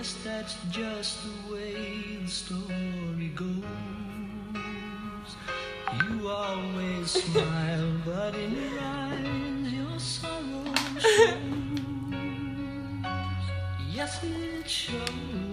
[0.00, 3.46] guess that's just the way the story goes.
[5.92, 10.64] You always smile, but in your eyes your sorrow
[10.98, 11.38] shows.
[13.92, 15.49] Yes, it shows.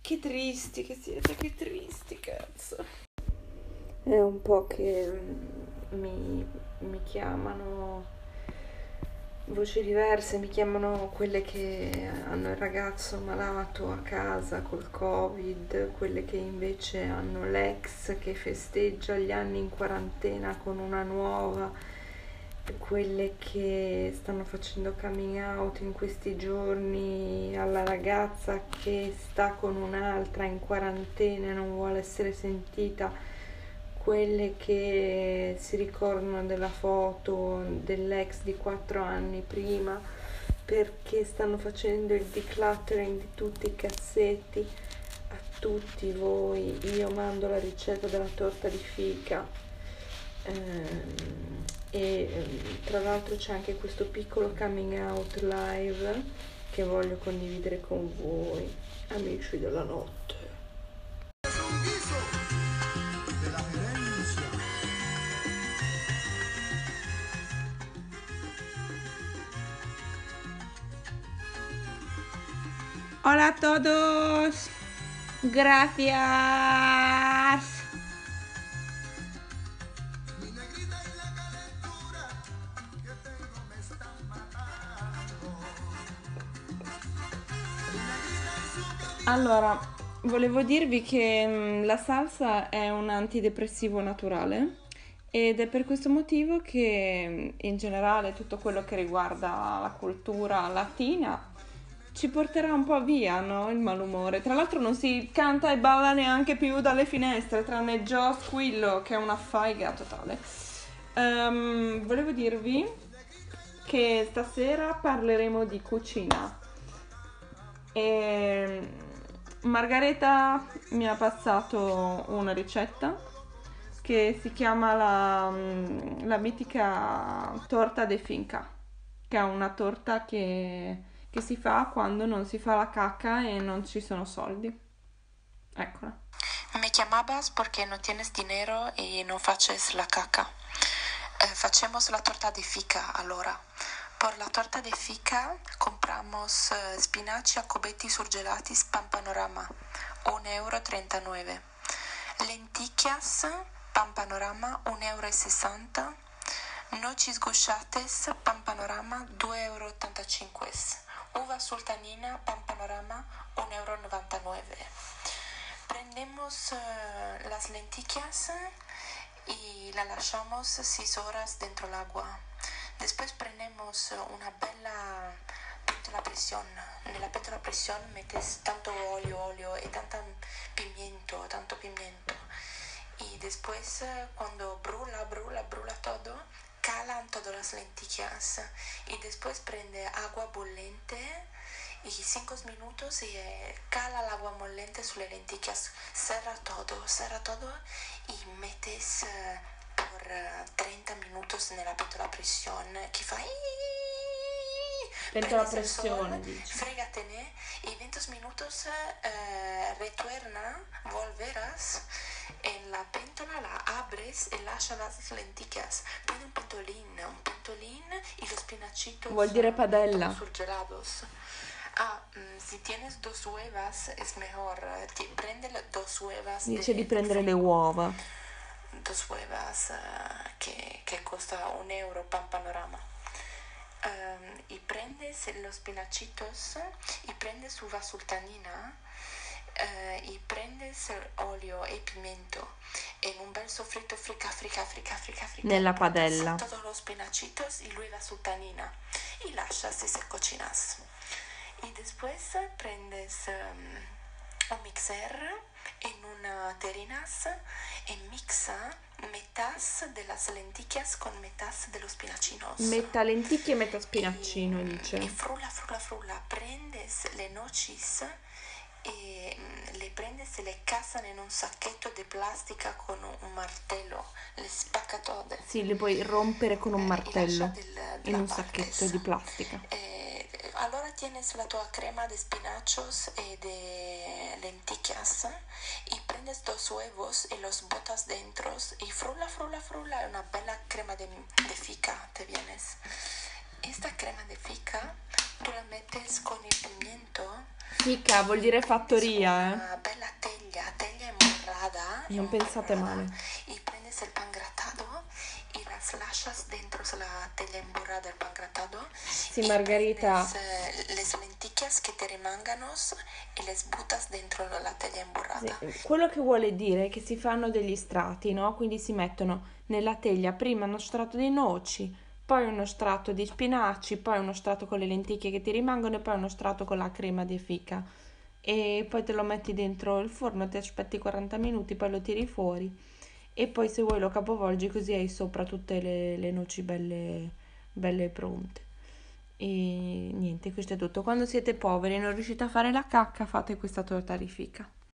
[0.00, 2.76] Che tristi che siete, che tristi, cazzo.
[4.04, 6.46] È un po' che mm, mi,
[6.78, 8.04] mi chiamano
[9.46, 16.24] voci diverse, mi chiamano quelle che hanno il ragazzo malato a casa col covid, quelle
[16.24, 21.72] che invece hanno l'ex che festeggia gli anni in quarantena con una nuova
[22.78, 30.44] quelle che stanno facendo coming out in questi giorni alla ragazza che sta con un'altra
[30.44, 33.12] in quarantena e non vuole essere sentita,
[34.02, 40.00] quelle che si ricordano della foto dell'ex di quattro anni prima
[40.64, 44.66] perché stanno facendo il decluttering di tutti i cassetti.
[45.28, 49.46] A tutti voi io mando la ricetta della torta di fica.
[50.44, 51.64] Ehm,
[51.94, 56.22] e ehm, tra l'altro c'è anche questo piccolo coming out live
[56.72, 58.68] che voglio condividere con voi,
[59.10, 60.34] amici della notte.
[73.22, 74.68] Hola a todos.
[75.42, 77.23] Gracias.
[89.26, 89.80] Allora,
[90.24, 94.80] volevo dirvi che mm, la salsa è un antidepressivo naturale
[95.30, 100.68] ed è per questo motivo che mm, in generale tutto quello che riguarda la cultura
[100.68, 101.52] latina
[102.12, 103.70] ci porterà un po' via, no?
[103.70, 104.42] Il malumore.
[104.42, 109.14] Tra l'altro non si canta e balla neanche più dalle finestre, tranne Joe Squillo che
[109.14, 110.38] è una faiga totale.
[111.14, 112.86] Ehm, volevo dirvi
[113.86, 116.58] che stasera parleremo di cucina.
[117.96, 119.03] E
[119.64, 123.18] Margareta mi ha passato una ricetta
[124.02, 128.68] che si chiama la, mm, la mitica torta de finca,
[129.26, 133.58] che è una torta che, che si fa quando non si fa la cacca e
[133.58, 134.68] non ci sono soldi.
[135.74, 136.14] Eccola.
[136.74, 140.46] Me llamabas porque no tienes dinero y no faces la caca.
[141.40, 143.58] Eh, facemos la torta de fica allora.
[144.24, 149.68] Por la torta de fica compramos eh, spinaci a cubetti surgelati pan panorama,
[150.24, 151.60] 1,39 euro.
[152.46, 153.46] Lenticchias,
[153.92, 156.16] pan panorama, 1,60 euro.
[157.02, 161.44] Noci sgusciates, pan panorama, 2,85 euro.
[161.44, 164.86] Uva sultanina, pan panorama, 1,99 euro.
[165.86, 168.52] Prendemos eh, las lenticchias
[169.48, 172.40] y la lasciamos 6 horas dentro el agua.
[173.04, 175.36] Después prendemos una bella
[175.84, 176.64] pentola a presión.
[177.12, 180.24] Nella pentola a presión metes tanto olio, olio y tanta
[180.74, 182.32] pimiento, tanto pimiento.
[183.18, 186.32] Y después eh, cuando brula, brula, brula todo,
[186.80, 188.62] calan todas las lentillas.
[189.08, 191.20] Y después prende agua bollente
[192.04, 195.74] y 5 minutos y eh, cala el agua bollente sulle lenticchie.
[196.14, 197.70] Cerra todo, cerra todo
[198.28, 199.60] y metes eh,
[199.94, 203.36] por eh, 30 minutos nella pentola a pressione che fa
[205.32, 206.72] Pentola a Prendes el pressione, sol, dici.
[206.72, 207.52] Frégatene
[207.82, 208.86] y 20 minutos
[209.22, 210.80] eh, retorna,
[211.10, 212.02] volverás
[212.62, 216.04] en la pentola, la abres eh, lascia las lenticchas.
[216.24, 218.04] Prende un pentolín, un pentolín
[218.38, 219.32] y los pinachitos.
[219.32, 220.32] Vuol dire eh, padella.
[220.38, 221.24] surgelados.
[221.96, 224.78] Ah, mm, si tienes dos huevas es mejor.
[224.84, 226.66] eh, prende dos huevas.
[226.66, 228.12] Dice de- di prendere le uova.
[229.02, 229.94] Dos huevas eh,
[230.58, 233.00] que, que cuesta un euro pan panorama.
[234.04, 236.78] Ehm, y prendes los pinachitos
[237.26, 238.92] y prendes uva sultanina
[239.76, 242.68] eh, y prendes el olio e pimiento
[243.22, 245.66] en un bel sofrito frica, frica, frica, frica, frica.
[245.66, 246.56] Nella padella.
[246.58, 248.92] Todos los pinachitos y luego la sultanina
[249.48, 250.98] y lascias y se cocinas.
[251.82, 254.06] Y después eh, prendes em,
[254.70, 255.34] un mixer
[256.00, 257.48] en una terinas
[258.64, 258.96] mixa
[259.30, 262.78] metas de las lenticchias con metas de los pinachinos.
[262.80, 265.20] Metà lenticchie e metà spinaccino, Y dice.
[265.28, 266.42] frulla, frulla, frulla.
[266.48, 268.24] Prendes le nocis
[269.02, 274.24] e mm, le prendes e le casan en un sacchetto di plastica con un, martello.
[274.56, 275.58] Le spacca todas.
[275.66, 279.80] Sì, le puoi rompere con un Eh, martello lascia del- in un sacchetto di plastica.
[279.88, 280.03] Eh,
[280.84, 285.48] allora tienes la tua crema de spinachos y de lenticchias
[286.10, 291.16] y prendes dos huevos y los botas dentro y frulla, frulla, frulla, una bella crema
[291.16, 292.98] de, de fica te vienes.
[293.82, 295.14] Esta crema de fica
[295.62, 297.42] tú la metes con el pimiento.
[298.02, 299.74] Fica vuol dire fattoria, eh.
[299.74, 302.24] Una bella teglia, teglia emborrada.
[302.28, 303.38] Non pensate emborrada, male.
[314.98, 315.74] Teglia emborrada.
[315.80, 318.74] Sì, Quello che vuole dire è che si fanno degli strati, no?
[318.74, 324.18] Quindi si mettono nella teglia prima uno strato di noci, poi uno strato di spinaci,
[324.18, 327.10] poi uno strato con le lenticchie che ti rimangono e poi uno strato con la
[327.10, 328.04] crema di fica.
[328.60, 332.46] E poi te lo metti dentro il forno, ti aspetti 40 minuti, poi lo tiri
[332.46, 333.12] fuori
[333.54, 337.50] e poi se vuoi lo capovolgi così hai sopra tutte le, le noci belle,
[337.92, 338.82] belle pronte.
[339.56, 341.22] E niente, questo è tutto.
[341.22, 344.52] Quando siete poveri e non riuscite a fare la cacca, fate questa torta di.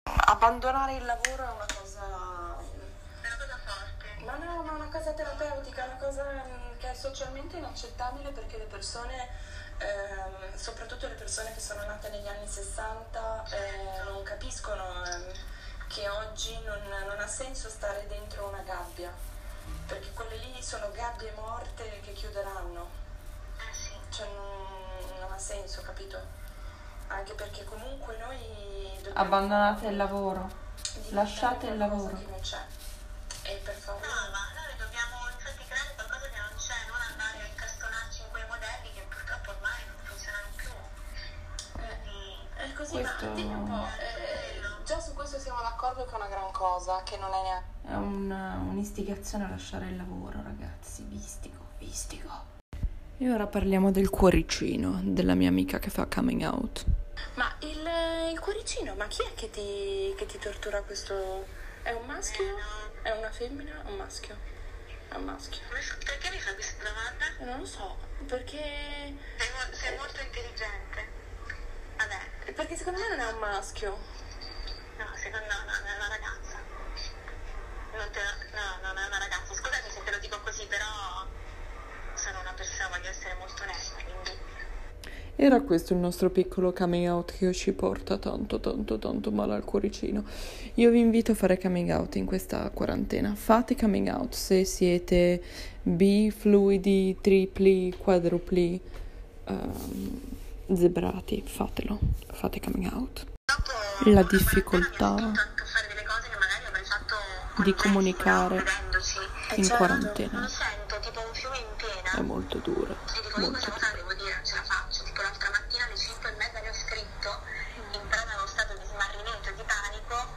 [0.04, 2.58] Abbandonare il lavoro è una cosa.
[3.22, 4.24] È una cosa forte.
[4.24, 8.30] Ma no, ma è una cosa terapeutica, è una cosa mm, che è socialmente inaccettabile
[8.30, 9.28] perché le persone,
[9.80, 15.32] ehm, soprattutto le persone che sono nate negli anni 60, eh, non capiscono ehm,
[15.88, 19.12] che oggi non, non ha senso stare dentro una gabbia.
[19.88, 22.90] Perché quelle lì sono gabbie morte che chiuderanno.
[24.10, 26.20] Cioè non, non ha senso, capito?
[27.08, 28.38] Anche perché comunque noi
[28.98, 30.50] dobbiamo Abbandonate il lavoro.
[31.10, 32.16] Lasciate il lavoro.
[32.18, 32.62] che non c'è.
[33.44, 34.06] E per favore.
[34.08, 38.30] No, ma noi dobbiamo infatti creare qualcosa che non c'è, non andare a incastonarci in
[38.32, 40.72] quei modelli che purtroppo ormai non funzionano più.
[41.72, 44.27] Quindi, È così, Questo- ma dimmi un po', eh,
[44.88, 47.68] già su questo siamo d'accordo che è una gran cosa, che non è neanche...
[47.88, 51.04] È un- un'istigazione a lasciare il lavoro, ragazzi.
[51.04, 52.56] Vistico, vistico.
[53.18, 56.86] E ora parliamo del cuoricino della mia amica che fa coming out.
[57.34, 57.86] Ma il,
[58.32, 61.46] il cuoricino, ma chi è che ti, che ti tortura questo...
[61.84, 62.46] È un maschio?
[63.02, 63.82] È una femmina?
[63.88, 64.38] Un maschio?
[65.10, 65.60] È un maschio.
[66.06, 67.52] perché mi fai questa domanda?
[67.52, 68.58] Non lo so, perché...
[68.58, 71.16] Sei, mo- sei molto intelligente.
[71.98, 73.98] Vabbè, Perché secondo me non è un maschio.
[74.98, 76.58] No, secondo me no, non è una ragazza.
[77.98, 78.22] Non te,
[78.54, 79.54] no, no, non è una ragazza.
[79.54, 80.86] Scusami se te lo dico così, però
[82.16, 84.32] sono una persona, voglio essere molto onesta, quindi...
[85.40, 89.64] Era questo il nostro piccolo coming out che ci porta tanto, tanto, tanto male al
[89.64, 90.26] cuoricino.
[90.76, 93.36] Io vi invito a fare coming out in questa quarantena.
[93.36, 95.40] Fate coming out se siete
[95.84, 98.82] bi, fluidi, tripli, quadrupli,
[99.44, 100.22] ehm,
[100.74, 101.44] zebrati.
[101.46, 102.00] Fatelo.
[102.32, 103.37] Fate coming out.
[104.04, 105.16] La difficoltà
[107.64, 108.62] di comunicare
[109.56, 110.50] in quarantena
[112.14, 112.94] è molto dura.
[113.36, 115.04] Molto questa cosa la devo dire, non ce la faccio.
[115.04, 117.42] Tipo l'altra mattina alle 5 mezza le ho scritto,
[117.94, 120.28] in preda a uno stato di smarrimento di panico,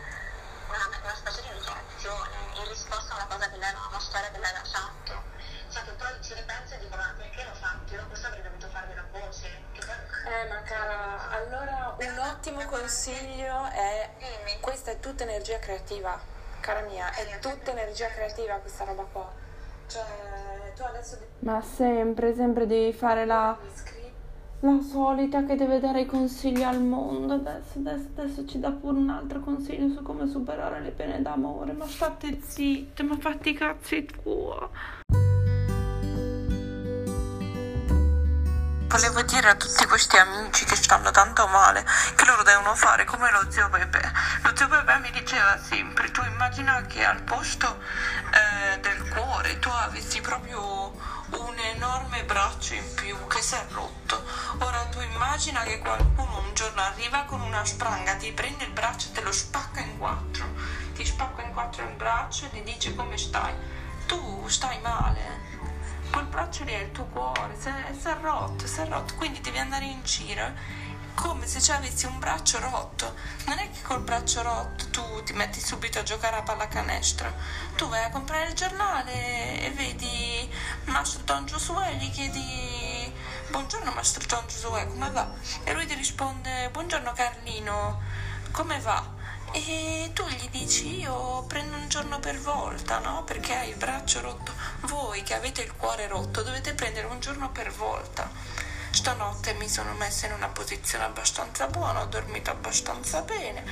[0.71, 4.31] una, una specie di dichiarazione, in risposta a una cosa che lei aveva, una storia
[4.31, 5.23] che lei aveva fatto.
[5.71, 7.95] Che poi ci ripenso dico, ma perché l'ho fatto?
[7.95, 9.62] Io questo avrei dovuto farmi la voce.
[9.73, 9.99] Che poi...
[10.31, 11.10] Eh, ma cara,
[11.40, 14.11] allora un ottimo consiglio è...
[14.61, 16.18] Questa è tutta energia creativa,
[16.61, 19.32] cara mia, è tutta energia creativa questa roba qua.
[19.87, 20.02] Cioè,
[20.76, 23.56] tu adesso devi Ma sempre, sempre devi fare la,
[24.61, 27.35] la solita che deve dare i consigli al mondo.
[27.35, 31.73] Adesso, adesso, adesso ci dà pure un altro consiglio su come superare le pene d'amore.
[31.73, 34.70] Ma state zitte, ma fatti i cazzi tua.
[38.90, 43.30] Volevo dire a tutti questi amici che stanno tanto male che loro devono fare come
[43.30, 44.00] lo zio Pepe.
[44.42, 47.78] Lo zio Pepe mi diceva sempre, tu immagina che al posto
[48.32, 54.25] eh, del cuore tu avessi proprio un enorme braccio in più che si è rotto.
[54.59, 59.06] Ora tu immagina che qualcuno un giorno arriva con una spranga, ti prende il braccio
[59.06, 60.47] e te lo spacca in quattro.
[60.94, 63.54] Ti spacca in quattro il braccio e ti dice come stai.
[64.06, 65.50] Tu stai male
[66.11, 69.59] quel braccio lì è il tuo cuore, si è, rotto, si è rotto, quindi devi
[69.59, 70.52] andare in giro
[71.14, 73.14] come se ci avessi un braccio rotto.
[73.47, 77.33] Non è che col braccio rotto tu ti metti subito a giocare a pallacanestro.
[77.76, 80.50] Tu vai a comprare il giornale e vedi
[80.85, 83.12] Mastro Don Giosuè e gli chiedi
[83.50, 85.31] Buongiorno Mastro Don Giosuè, come va?
[85.64, 88.00] E lui ti risponde Buongiorno Carlino,
[88.52, 89.19] come va?
[89.52, 93.25] E tu gli dici io prendo un giorno per volta, no?
[93.25, 94.52] Perché hai il braccio rotto.
[94.83, 98.30] Voi che avete il cuore rotto dovete prendere un giorno per volta.
[98.92, 103.64] Stanotte mi sono messa in una posizione abbastanza buona, ho dormito abbastanza bene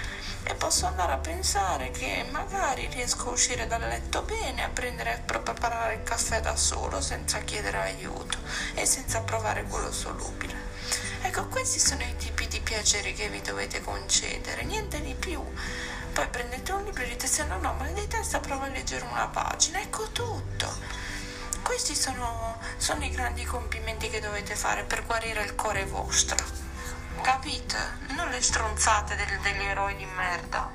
[0.45, 5.13] e posso andare a pensare che magari riesco a uscire dal letto bene, a prendere
[5.15, 8.39] a preparare il caffè da solo senza chiedere aiuto
[8.75, 10.55] e senza provare quello solubile.
[11.23, 15.43] Ecco, questi sono i tipi di piaceri che vi dovete concedere, niente di più.
[16.13, 19.07] Poi prendete un libro e dite se no no, mal di testa prova a leggere
[19.07, 20.71] una pagina, ecco tutto.
[21.63, 26.37] Questi sono, sono i grandi complimenti che dovete fare per guarire il cuore vostro.
[27.23, 27.77] Capite?
[28.15, 30.71] Non le stronzate del- degli eroi di merda.